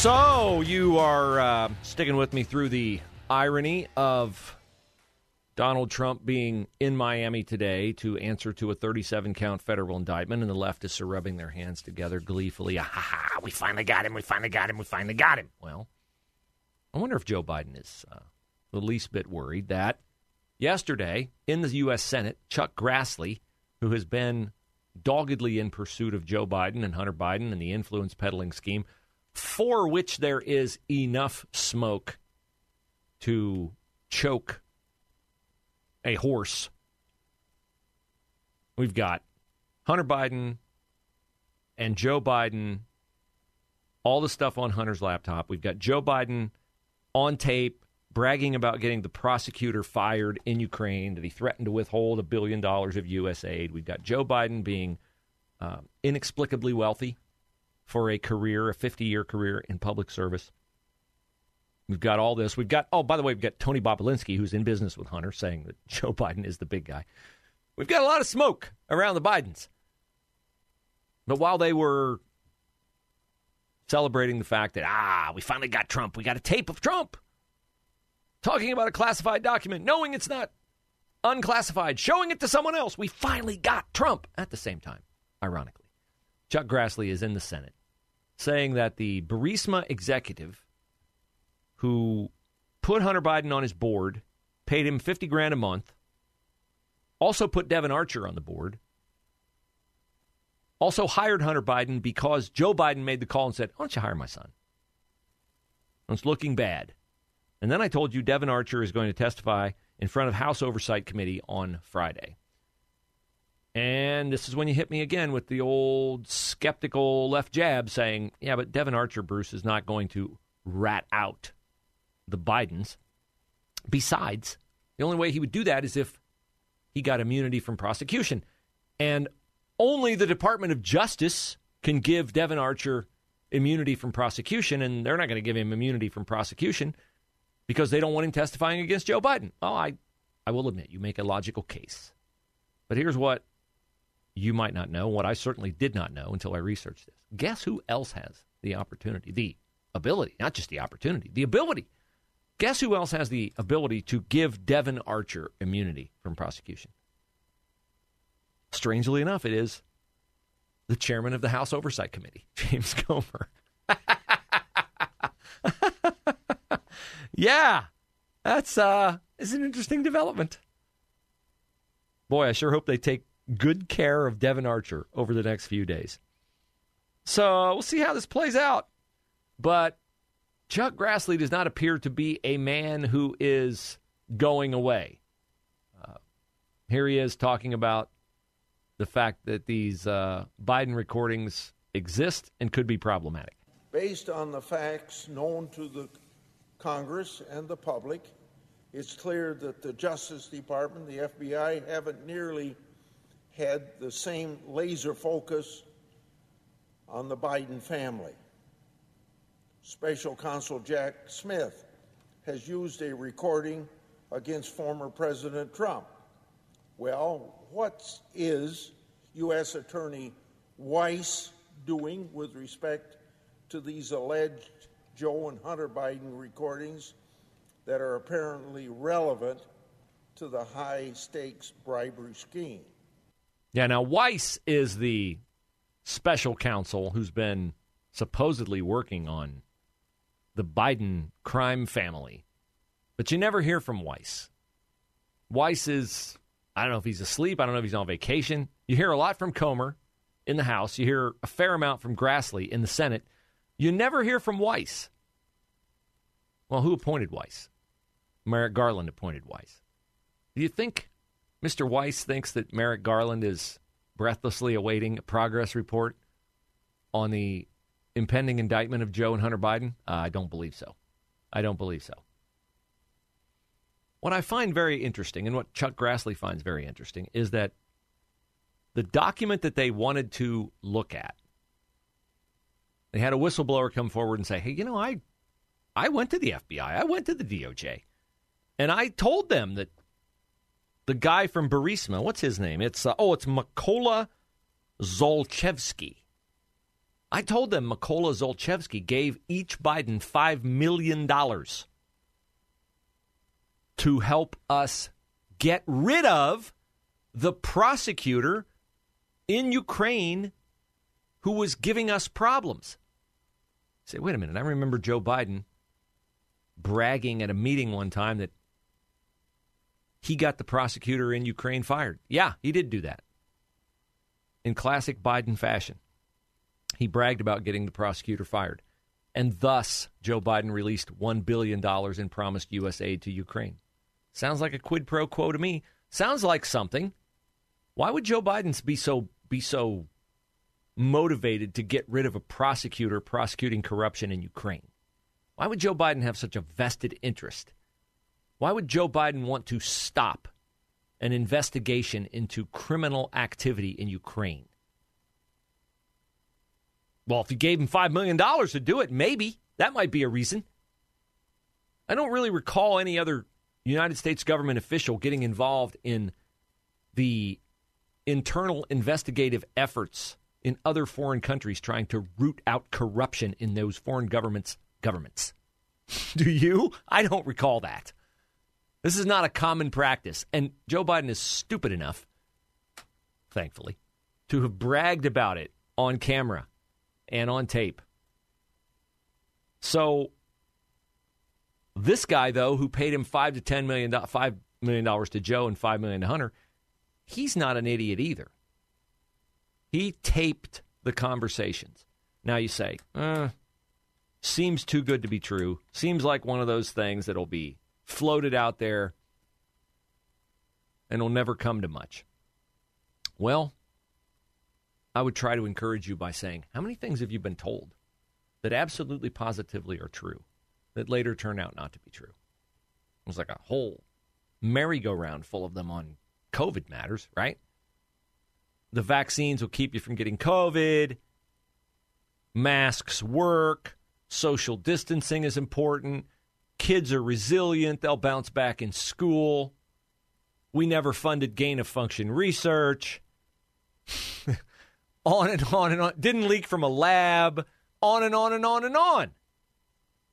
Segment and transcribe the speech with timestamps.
[0.00, 4.56] So you are uh, sticking with me through the irony of
[5.56, 10.50] Donald Trump being in Miami today to answer to a 37 count federal indictment, and
[10.50, 12.78] the leftists are rubbing their hands together gleefully.
[12.78, 15.50] Ah, ha, ha, we finally got him, we finally got him, we finally got him.
[15.60, 15.86] Well,
[16.94, 18.20] I wonder if Joe Biden is uh,
[18.72, 20.00] the least bit worried that
[20.58, 22.02] yesterday in the U.S.
[22.02, 23.40] Senate, Chuck Grassley,
[23.82, 24.52] who has been
[25.02, 28.86] doggedly in pursuit of Joe Biden and Hunter Biden and the influence peddling scheme,
[29.32, 32.18] for which there is enough smoke
[33.20, 33.72] to
[34.08, 34.62] choke
[36.04, 36.70] a horse.
[38.76, 39.22] We've got
[39.82, 40.56] Hunter Biden
[41.76, 42.80] and Joe Biden,
[44.02, 45.48] all the stuff on Hunter's laptop.
[45.48, 46.50] We've got Joe Biden
[47.14, 52.18] on tape bragging about getting the prosecutor fired in Ukraine, that he threatened to withhold
[52.18, 53.44] a billion dollars of U.S.
[53.44, 53.72] aid.
[53.72, 54.98] We've got Joe Biden being
[55.60, 57.16] uh, inexplicably wealthy
[57.90, 60.52] for a career, a 50 year career in public service.
[61.88, 62.56] We've got all this.
[62.56, 65.32] We've got, oh, by the way, we've got Tony Bobulinski, who's in business with Hunter,
[65.32, 67.04] saying that Joe Biden is the big guy.
[67.76, 69.68] We've got a lot of smoke around the Bidens.
[71.26, 72.20] But while they were
[73.88, 77.16] celebrating the fact that, ah, we finally got Trump, we got a tape of Trump
[78.42, 80.52] talking about a classified document, knowing it's not
[81.24, 85.02] unclassified, showing it to someone else, we finally got Trump at the same time,
[85.42, 85.86] ironically.
[86.50, 87.74] Chuck Grassley is in the Senate
[88.40, 90.66] saying that the Burisma executive
[91.76, 92.30] who
[92.82, 94.22] put Hunter Biden on his board,
[94.66, 95.92] paid him 50 grand a month,
[97.18, 98.78] also put Devon Archer on the board,
[100.78, 104.02] also hired Hunter Biden because Joe Biden made the call and said, Why don't you
[104.02, 104.52] hire my son?
[106.08, 106.94] It's looking bad.
[107.62, 110.62] And then I told you Devon Archer is going to testify in front of House
[110.62, 112.36] Oversight Committee on Friday.
[114.20, 118.32] And this is when you hit me again with the old skeptical left jab saying,
[118.38, 120.36] yeah, but Devon Archer, Bruce, is not going to
[120.66, 121.52] rat out
[122.28, 122.98] the Bidens.
[123.88, 124.58] Besides,
[124.98, 126.20] the only way he would do that is if
[126.90, 128.44] he got immunity from prosecution.
[128.98, 129.28] And
[129.78, 133.06] only the Department of Justice can give Devon Archer
[133.50, 136.94] immunity from prosecution, and they're not going to give him immunity from prosecution
[137.66, 139.52] because they don't want him testifying against Joe Biden.
[139.62, 139.94] Oh, I,
[140.46, 142.12] I will admit, you make a logical case.
[142.86, 143.44] But here's what
[144.34, 147.14] you might not know, what I certainly did not know until I researched this.
[147.36, 149.56] Guess who else has the opportunity, the
[149.94, 151.88] ability, not just the opportunity, the ability.
[152.58, 156.90] Guess who else has the ability to give Devon Archer immunity from prosecution?
[158.72, 159.82] Strangely enough, it is
[160.88, 163.48] the chairman of the House Oversight Committee, James Comer.
[167.34, 167.84] yeah,
[168.44, 170.58] that's uh, is an interesting development.
[172.28, 173.24] Boy, I sure hope they take
[173.56, 176.18] good care of Devon Archer over the next few days.
[177.24, 178.88] So we'll see how this plays out.
[179.58, 179.98] But
[180.68, 183.98] Chuck Grassley does not appear to be a man who is
[184.36, 185.18] going away.
[186.02, 186.14] Uh,
[186.88, 188.08] here he is talking about
[188.96, 193.56] the fact that these uh, Biden recordings exist and could be problematic.
[193.92, 196.08] Based on the facts known to the
[196.78, 198.22] Congress and the public,
[198.92, 202.76] it's clear that the Justice Department, the FBI, haven't nearly
[203.56, 205.82] had the same laser focus
[207.08, 208.32] on the Biden family.
[209.82, 211.84] Special Counsel Jack Smith
[212.46, 213.88] has used a recording
[214.32, 216.06] against former President Trump.
[216.98, 218.02] Well, what
[218.34, 218.92] is
[219.34, 219.74] U.S.
[219.74, 220.32] Attorney
[220.78, 221.52] Weiss
[221.86, 223.16] doing with respect
[223.70, 224.70] to these alleged
[225.16, 227.14] Joe and Hunter Biden recordings
[227.86, 229.60] that are apparently relevant
[230.36, 232.80] to the high stakes bribery scheme?
[233.72, 235.38] Yeah, now Weiss is the
[236.02, 237.74] special counsel who's been
[238.10, 239.62] supposedly working on
[240.56, 242.44] the Biden crime family.
[243.16, 244.50] But you never hear from Weiss.
[245.50, 246.36] Weiss is,
[246.74, 247.60] I don't know if he's asleep.
[247.60, 248.68] I don't know if he's on vacation.
[248.88, 249.96] You hear a lot from Comer
[250.46, 250.98] in the House.
[250.98, 253.24] You hear a fair amount from Grassley in the Senate.
[253.78, 255.10] You never hear from Weiss.
[256.68, 257.68] Well, who appointed Weiss?
[258.44, 259.82] Merrick Garland appointed Weiss.
[260.56, 261.09] Do you think
[261.64, 261.88] Mr.
[261.88, 263.78] Weiss thinks that Merrick Garland is
[264.16, 266.16] breathlessly awaiting a progress report
[267.12, 267.66] on the
[268.14, 269.94] impending indictment of Joe and Hunter Biden?
[270.08, 270.94] Uh, I don't believe so.
[271.52, 272.14] I don't believe so.
[274.20, 277.72] What I find very interesting, and what Chuck Grassley finds very interesting, is that
[278.94, 281.34] the document that they wanted to look at,
[283.12, 285.20] they had a whistleblower come forward and say, "Hey, you know, I,
[285.96, 288.02] I went to the FBI, I went to the DOJ,
[288.78, 289.88] and I told them that
[291.10, 292.80] the guy from Burisma, what's his name?
[292.80, 294.28] It's uh, oh, it's Mykola
[295.02, 296.18] Zlochevsky.
[297.32, 301.28] I told them Mykola Zlochevsky gave each Biden $5 million
[303.96, 305.10] to help us
[305.58, 306.72] get rid of
[307.34, 308.66] the prosecutor
[309.48, 310.52] in Ukraine
[311.40, 312.98] who was giving us problems.
[314.04, 315.64] say, wait a minute, I remember Joe Biden
[316.76, 318.50] bragging at a meeting one time that
[320.20, 322.18] he got the prosecutor in Ukraine fired.
[322.28, 323.22] Yeah, he did do that.
[324.64, 325.98] In classic Biden fashion.
[326.98, 328.82] He bragged about getting the prosecutor fired.
[329.34, 331.80] And thus, Joe Biden released $1 billion
[332.18, 333.00] in promised U.S.
[333.00, 333.76] aid to Ukraine.
[334.32, 335.82] Sounds like a quid pro quo to me.
[336.10, 337.12] Sounds like something.
[337.94, 340.06] Why would Joe Biden be so be so
[340.96, 344.86] motivated to get rid of a prosecutor prosecuting corruption in Ukraine?
[345.56, 347.72] Why would Joe Biden have such a vested interest?
[348.60, 350.46] Why would Joe Biden want to stop
[351.18, 354.66] an investigation into criminal activity in Ukraine?
[357.26, 360.28] Well, if you gave him $5 million to do it, maybe that might be a
[360.28, 360.64] reason.
[362.06, 363.46] I don't really recall any other
[363.86, 366.30] United States government official getting involved in
[367.14, 367.58] the
[368.26, 374.26] internal investigative efforts in other foreign countries trying to root out corruption in those foreign
[374.26, 375.54] governments' governments.
[376.36, 376.92] Do you?
[377.08, 378.12] I don't recall that.
[379.02, 380.44] This is not a common practice.
[380.52, 382.26] And Joe Biden is stupid enough,
[383.50, 383.98] thankfully,
[384.48, 386.66] to have bragged about it on camera
[387.28, 388.02] and on tape.
[389.80, 390.32] So
[391.96, 395.66] this guy, though, who paid him five to ten million, five million dollars to Joe
[395.66, 396.52] and five million to Hunter,
[397.24, 398.48] he's not an idiot either.
[399.90, 402.04] He taped the conversations.
[402.44, 403.48] Now you say, uh,
[404.40, 405.80] seems too good to be true.
[405.92, 407.76] Seems like one of those things that'll be
[408.10, 409.14] floated out there
[411.08, 412.24] and will never come to much.
[413.38, 413.72] Well,
[415.14, 417.94] I would try to encourage you by saying, How many things have you been told
[418.62, 420.42] that absolutely positively are true
[420.94, 422.28] that later turn out not to be true?
[422.28, 424.02] It was like a whole
[424.60, 426.16] merry-go-round full of them on
[426.52, 427.58] COVID matters, right?
[428.92, 431.16] The vaccines will keep you from getting COVID.
[432.54, 433.96] Masks work.
[434.28, 436.26] Social distancing is important.
[436.80, 438.00] Kids are resilient.
[438.00, 439.74] They'll bounce back in school.
[440.72, 443.20] We never funded gain of function research.
[445.26, 446.14] on and on and on.
[446.18, 447.66] Didn't leak from a lab.
[448.00, 449.32] On and on and on and on.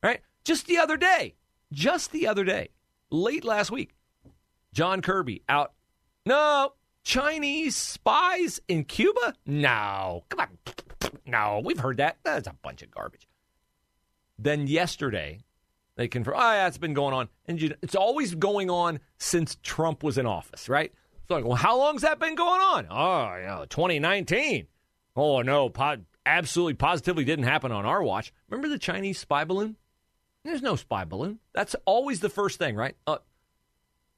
[0.02, 0.22] Right?
[0.46, 1.36] Just the other day,
[1.74, 2.70] just the other day,
[3.12, 3.94] late last week,
[4.72, 5.74] John Kirby out.
[6.26, 9.34] No, Chinese spies in Cuba?
[9.46, 10.24] No.
[10.30, 10.48] Come on.
[11.26, 12.20] No, we've heard that.
[12.24, 13.28] That's a bunch of garbage.
[14.40, 15.42] Then yesterday,
[15.98, 17.28] they confirm, oh, yeah, it's been going on.
[17.48, 20.94] And you, it's always going on since Trump was in office, right?
[21.28, 22.88] So, like, well, how long's that been going on?
[22.90, 24.68] Oh, yeah, 2019.
[25.16, 28.32] Oh, no, po- absolutely positively didn't happen on our watch.
[28.48, 29.76] Remember the Chinese spy balloon?
[30.46, 31.40] There's no spy balloon.
[31.54, 32.96] That's always the first thing, right?
[33.06, 33.18] Uh,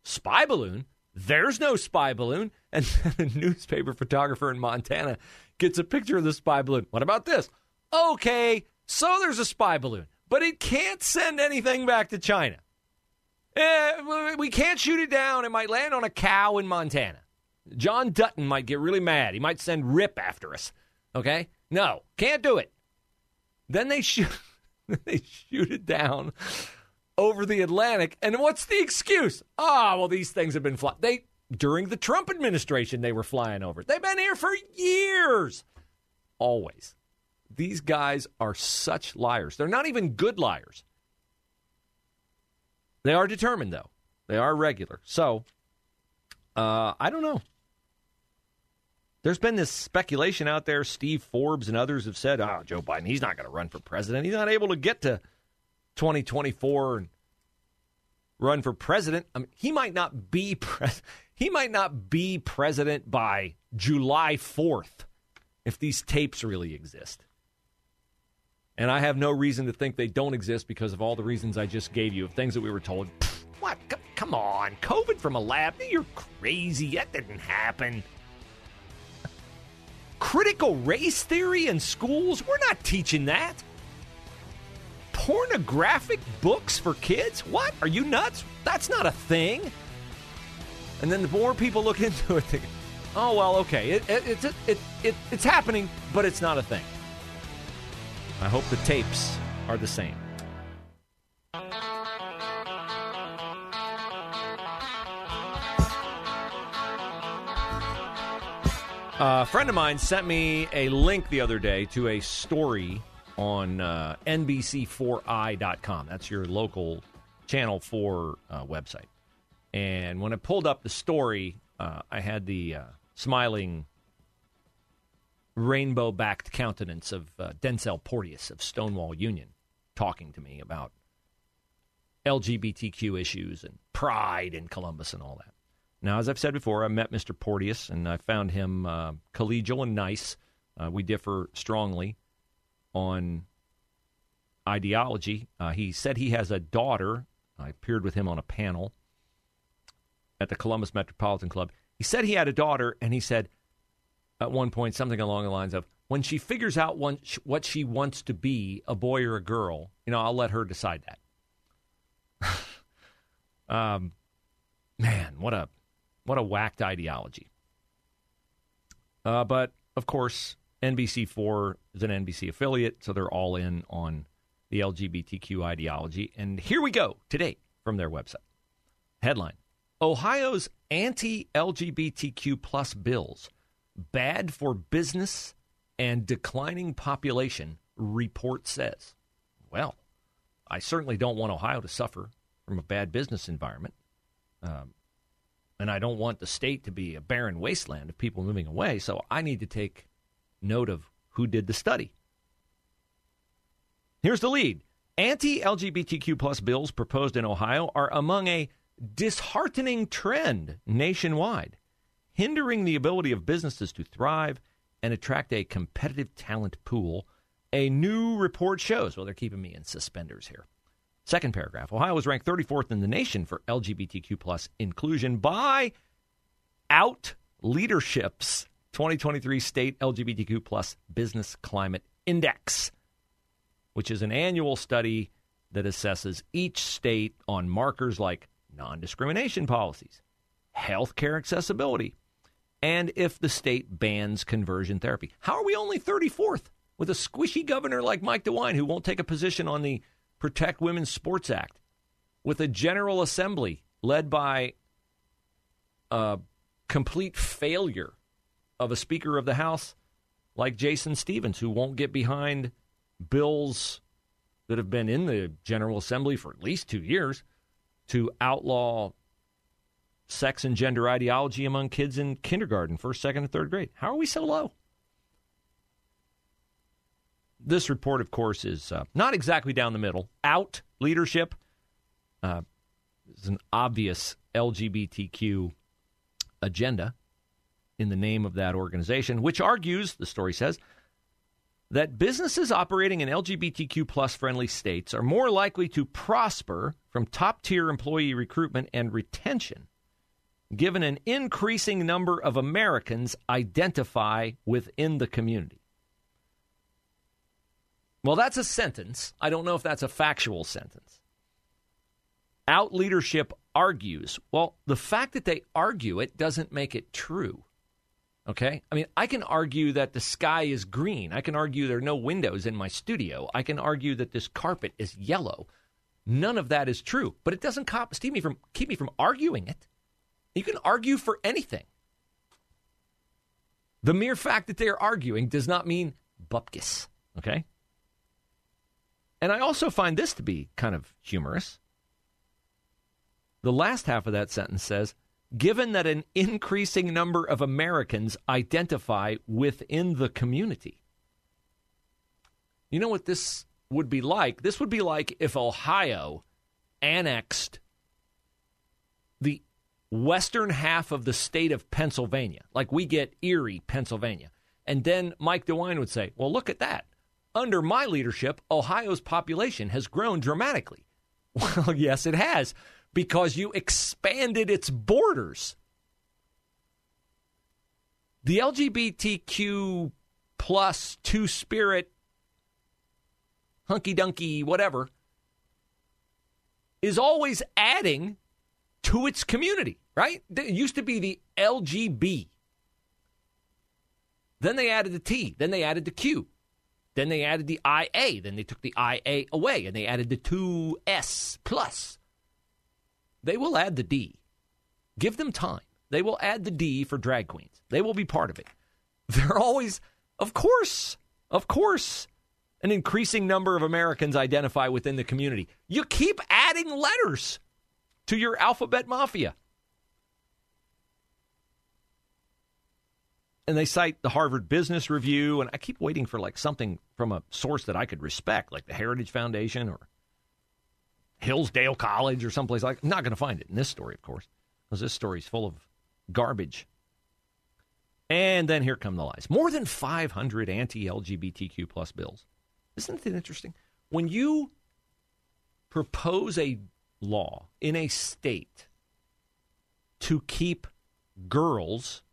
[0.04, 0.86] spy balloon?
[1.16, 2.52] There's no spy balloon.
[2.72, 2.86] And
[3.18, 5.18] a newspaper photographer in Montana
[5.58, 6.86] gets a picture of the spy balloon.
[6.92, 7.50] What about this?
[7.92, 12.58] Okay, so there's a spy balloon, but it can't send anything back to China.
[13.56, 15.44] Eh, we can't shoot it down.
[15.44, 17.20] It might land on a cow in Montana.
[17.76, 19.34] John Dutton might get really mad.
[19.34, 20.72] He might send Rip after us.
[21.16, 21.50] Okay?
[21.70, 22.72] No, can't do it.
[23.68, 24.28] Then they shoot
[25.06, 26.34] they shoot it down
[27.18, 28.18] over the Atlantic.
[28.22, 29.44] And what's the excuse?
[29.58, 30.98] Ah, oh, well, these things have been flying.
[31.02, 33.84] They during the Trump administration they were flying over.
[33.84, 35.64] They've been here for years.
[36.38, 36.96] Always.
[37.60, 39.58] These guys are such liars.
[39.58, 40.86] They're not even good liars.
[43.04, 43.90] They are determined, though.
[44.28, 45.02] They are regular.
[45.04, 45.44] So,
[46.56, 47.42] uh, I don't know.
[49.24, 50.86] There's been this speculation out there.
[50.86, 53.82] Steve Forbes and others have said, oh, Joe Biden, he's not going to run for
[53.82, 54.24] president.
[54.24, 55.20] He's not able to get to
[55.98, 57.10] 2024 and
[58.40, 59.26] run for president.
[59.36, 61.02] I mean, he might not be pres-
[61.36, 65.04] he might not be president by July 4th
[65.66, 67.26] if these tapes really exist.
[68.80, 71.58] And I have no reason to think they don't exist because of all the reasons
[71.58, 73.08] I just gave you of things that we were told.
[73.60, 73.78] What?
[74.16, 74.78] come on.
[74.82, 75.74] COVID from a lab?
[75.90, 76.96] You're crazy.
[76.96, 78.04] That didn't happen.
[80.20, 82.46] Critical race theory in schools?
[82.48, 83.56] We're not teaching that.
[85.12, 87.42] Pornographic books for kids?
[87.46, 87.74] What?
[87.82, 88.46] Are you nuts?
[88.64, 89.72] That's not a thing.
[91.02, 92.62] And then the more people look into it, they,
[93.16, 96.84] oh well, okay, it, it, it, it, it, it's happening, but it's not a thing.
[98.42, 100.16] I hope the tapes are the same.
[109.22, 113.02] A friend of mine sent me a link the other day to a story
[113.38, 116.08] on uh, NBC4i.com.
[116.10, 117.04] That's your local
[117.48, 119.08] Channel 4 uh, website.
[119.74, 122.84] And when I pulled up the story, uh, I had the uh,
[123.16, 123.86] smiling,
[125.60, 129.50] rainbow backed countenance of uh, Densil Porteous of Stonewall Union
[129.96, 130.92] talking to me about
[132.26, 135.54] LGBTQ issues and pride in Columbus and all that.
[136.02, 137.38] Now, as I've said before, I met Mr.
[137.38, 140.38] Porteous and I found him uh, collegial and nice.
[140.82, 142.16] Uh, we differ strongly
[142.94, 143.46] on
[144.68, 145.50] ideology.
[145.60, 147.26] Uh, he said he has a daughter.
[147.58, 148.94] I appeared with him on a panel
[150.40, 151.72] at the Columbus Metropolitan Club.
[151.98, 153.50] He said he had a daughter, and he said
[154.40, 158.22] at one point something along the lines of, when she figures out what she wants
[158.24, 161.04] to be, a boy or a girl, you know, I'll let her decide
[162.42, 162.58] that.
[163.76, 164.14] um,
[164.98, 165.70] man, what a
[166.26, 167.52] what a whacked ideology.
[169.24, 174.26] Uh, but of course, NBC4 is an NBC affiliate, so they're all in on
[174.70, 176.32] the LGBTQ ideology.
[176.38, 178.36] And here we go today from their website.
[179.22, 179.58] Headline
[180.02, 183.50] Ohio's anti LGBTQ plus bills
[184.00, 185.54] bad for business
[185.98, 189.16] and declining population, report says.
[189.72, 189.96] Well,
[190.70, 192.30] I certainly don't want Ohio to suffer
[192.68, 193.94] from a bad business environment.
[194.62, 194.94] Um,
[195.80, 199.00] and I don't want the state to be a barren wasteland of people moving away.
[199.00, 200.08] So I need to take
[200.62, 202.12] note of who did the study.
[204.22, 204.82] Here's the lead.
[205.18, 208.70] Anti LGBTQ plus bills proposed in Ohio are among a
[209.16, 211.78] disheartening trend nationwide,
[212.40, 214.62] hindering the ability of businesses to thrive
[215.04, 217.28] and attract a competitive talent pool.
[217.74, 219.18] A new report shows.
[219.18, 220.66] Well, they're keeping me in suspenders here.
[221.26, 225.92] Second paragraph Ohio was ranked 34th in the nation for LGBTQ plus inclusion by
[226.90, 232.94] Out Leadership's 2023 State LGBTQ plus Business Climate Index,
[233.96, 235.30] which is an annual study
[235.74, 240.22] that assesses each state on markers like non discrimination policies,
[240.74, 242.16] healthcare accessibility,
[242.82, 245.32] and if the state bans conversion therapy.
[245.40, 246.64] How are we only 34th
[246.98, 250.02] with a squishy governor like Mike DeWine who won't take a position on the
[250.38, 251.80] Protect Women's Sports Act,
[252.44, 254.74] with a General Assembly led by
[256.10, 256.40] a
[256.88, 258.14] complete failure
[258.80, 259.96] of a Speaker of the House
[260.56, 262.72] like Jason Stephens, who won't get behind
[263.30, 264.02] bills
[264.68, 267.44] that have been in the General Assembly for at least two years
[268.08, 269.12] to outlaw
[270.30, 273.90] sex and gender ideology among kids in kindergarten, first, second, and third grade.
[273.94, 274.72] How are we so low?
[277.60, 280.30] This report, of course, is uh, not exactly down the middle.
[280.44, 281.56] Out leadership
[282.42, 282.62] uh,
[283.38, 285.74] is an obvious LGBTQ
[286.62, 287.16] agenda
[287.98, 290.80] in the name of that organization, which argues, the story says,
[291.92, 297.64] that businesses operating in LGBTQ plus friendly states are more likely to prosper from top
[297.64, 299.88] tier employee recruitment and retention,
[300.76, 305.82] given an increasing number of Americans identify within the community.
[308.24, 309.34] Well, that's a sentence.
[309.40, 311.20] I don't know if that's a factual sentence.
[312.68, 314.40] Out leadership argues.
[314.52, 317.64] Well, the fact that they argue it doesn't make it true.
[318.48, 318.82] Okay?
[318.92, 321.34] I mean, I can argue that the sky is green.
[321.34, 323.48] I can argue there are no windows in my studio.
[323.54, 325.68] I can argue that this carpet is yellow.
[326.26, 329.68] None of that is true, but it doesn't keep me from keep me from arguing
[329.68, 329.88] it.
[330.60, 331.86] You can argue for anything.
[334.04, 336.16] The mere fact that they are arguing does not mean
[336.50, 337.08] bupkis.
[337.38, 337.64] Okay?
[339.42, 341.80] And I also find this to be kind of humorous.
[343.62, 345.16] The last half of that sentence says,
[345.58, 351.00] given that an increasing number of Americans identify within the community.
[352.92, 354.62] You know what this would be like?
[354.62, 356.44] This would be like if Ohio
[357.02, 357.80] annexed
[360.12, 364.50] western half of the state of Pennsylvania, like we get Erie, Pennsylvania.
[364.88, 367.06] And then Mike DeWine would say, well, look at that.
[367.54, 371.06] Under my leadership, Ohio's population has grown dramatically.
[371.78, 372.74] Well, yes, it has.
[373.14, 375.76] because you expanded its borders.
[378.44, 380.12] The LGBTQ
[380.58, 382.12] plus two spirit
[383.88, 385.10] hunky dunky whatever
[387.02, 388.38] is always adding
[389.04, 390.44] to its community, right?
[390.56, 392.50] It used to be the LGB.
[394.62, 395.56] Then they added the T.
[395.58, 396.48] Then they added the Q.
[397.16, 398.42] Then they added the IA.
[398.42, 402.18] Then they took the IA away and they added the 2S plus.
[403.44, 404.36] They will add the D.
[405.18, 405.82] Give them time.
[406.10, 407.82] They will add the D for drag queens.
[407.90, 408.68] They will be part of it.
[409.30, 410.02] They're always,
[410.40, 411.18] of course,
[411.52, 412.28] of course,
[412.82, 415.68] an increasing number of Americans identify within the community.
[415.88, 417.60] You keep adding letters
[418.30, 419.56] to your alphabet mafia.
[423.68, 427.32] And they cite the Harvard Business Review, and I keep waiting for like something from
[427.32, 430.00] a source that I could respect, like the Heritage Foundation or
[431.40, 433.00] Hillsdale College or someplace like.
[433.02, 434.48] I'm not going to find it in this story, of course,
[434.90, 435.74] because this story is full of
[436.32, 436.88] garbage.
[438.30, 439.48] And then here come the lies.
[439.50, 442.46] More than 500 anti-LGBTQ plus bills.
[442.96, 443.74] Isn't it interesting?
[444.10, 444.70] When you
[445.90, 446.78] propose a
[447.22, 448.88] law in a state
[450.20, 450.88] to keep
[451.48, 452.24] girls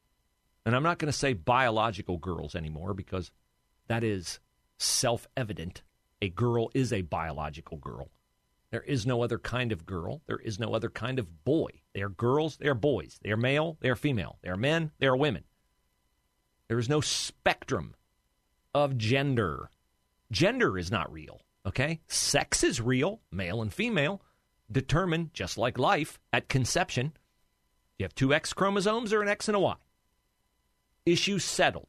[0.67, 3.31] and I'm not going to say biological girls anymore because
[3.87, 4.41] that is
[4.79, 5.83] self evident.
[6.21, 8.11] A girl is a biological girl.
[8.73, 10.23] There is no other kind of girl.
[10.27, 11.69] There is no other kind of boy.
[11.95, 13.21] They are girls, they are boys.
[13.23, 14.39] They are male, they are female.
[14.43, 15.45] They are men, they are women.
[16.67, 17.95] There is no spectrum
[18.75, 19.71] of gender.
[20.33, 22.01] Gender is not real, okay?
[22.09, 24.21] Sex is real, male and female,
[24.71, 27.13] determined just like life at conception.
[27.99, 29.75] You have two X chromosomes or an X and a Y
[31.07, 31.87] issue settled.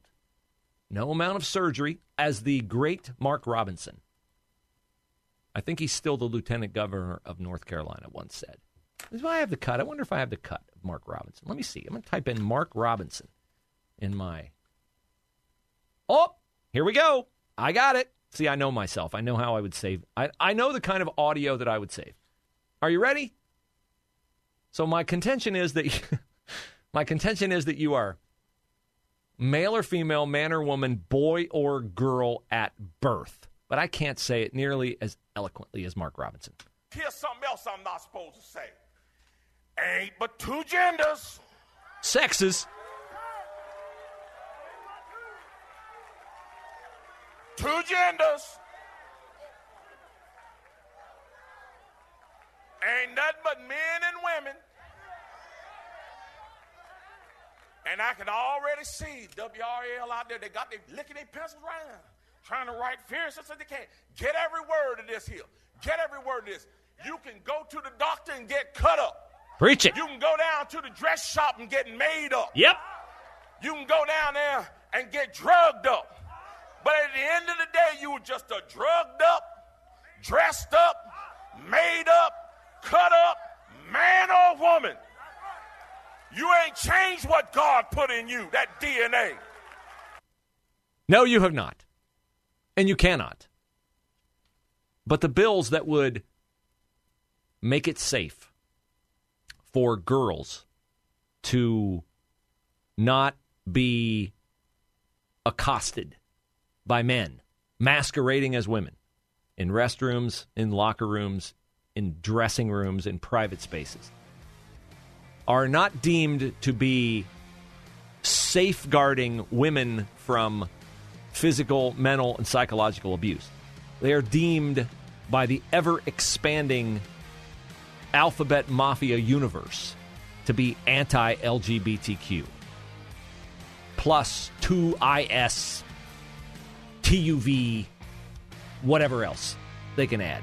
[0.88, 4.00] No amount of surgery, as the great Mark Robinson.
[5.54, 8.56] I think he's still the lieutenant governor of North Carolina once said.
[9.12, 9.80] Is why I have the cut.
[9.80, 11.46] I wonder if I have the cut of Mark Robinson.
[11.46, 11.84] Let me see.
[11.86, 13.28] I'm going to type in Mark Robinson
[13.98, 14.50] in my.
[16.08, 16.34] Oh,
[16.72, 17.28] here we go.
[17.56, 18.10] I got it.
[18.30, 19.14] See, I know myself.
[19.14, 20.04] I know how I would save.
[20.16, 22.14] I, I know the kind of audio that I would save.
[22.80, 23.34] Are you ready?
[24.70, 26.18] So my contention is that you,
[26.94, 28.16] my contention is that you are
[29.38, 33.48] male or female, man or woman, boy or girl at birth.
[33.68, 36.54] But I can't say it nearly as eloquently as Mark Robinson.
[36.94, 38.70] Here's something else I'm not supposed to say.
[40.00, 41.40] Ain't but two genders.
[42.00, 42.66] Sexes.
[47.56, 48.58] Two genders.
[52.88, 54.56] Ain't nothing but men and women.
[57.90, 60.38] And I can already see WRAL out there.
[60.38, 62.00] They got they licking their pencils right now,
[62.44, 63.84] trying to write fierce as they can.
[64.16, 65.46] Get every word of this here.
[65.82, 66.66] Get every word of this.
[67.04, 69.32] You can go to the doctor and get cut up.
[69.58, 69.96] Preach it.
[69.96, 72.50] You can go down to the dress shop and get made up.
[72.54, 72.76] Yep.
[73.62, 76.14] You can go down there and get drugged up.
[76.84, 79.42] But at the end of the day, you were just a drugged up,
[80.22, 80.96] dressed up,
[81.68, 82.32] made up,
[82.82, 83.36] cut up
[83.92, 84.96] man or woman.
[86.34, 89.32] You ain't changed what God put in you, that DNA.
[91.08, 91.84] No, you have not.
[92.76, 93.48] And you cannot.
[95.06, 96.22] But the bills that would
[97.62, 98.52] make it safe
[99.72, 100.66] for girls
[101.44, 102.04] to
[102.96, 103.36] not
[103.70, 104.32] be
[105.46, 106.16] accosted
[106.86, 107.40] by men
[107.78, 108.96] masquerading as women
[109.56, 111.54] in restrooms, in locker rooms,
[111.98, 114.12] in dressing rooms, in private spaces
[115.48, 117.24] are not deemed to be
[118.22, 120.68] safeguarding women from
[121.32, 123.48] physical, mental, and psychological abuse.
[124.00, 124.86] They are deemed
[125.28, 127.00] by the ever expanding
[128.14, 129.96] alphabet mafia universe
[130.46, 132.44] to be anti LGBTQ.
[133.96, 135.82] Plus 2IS,
[137.02, 137.86] TUV,
[138.82, 139.56] whatever else
[139.96, 140.42] they can add.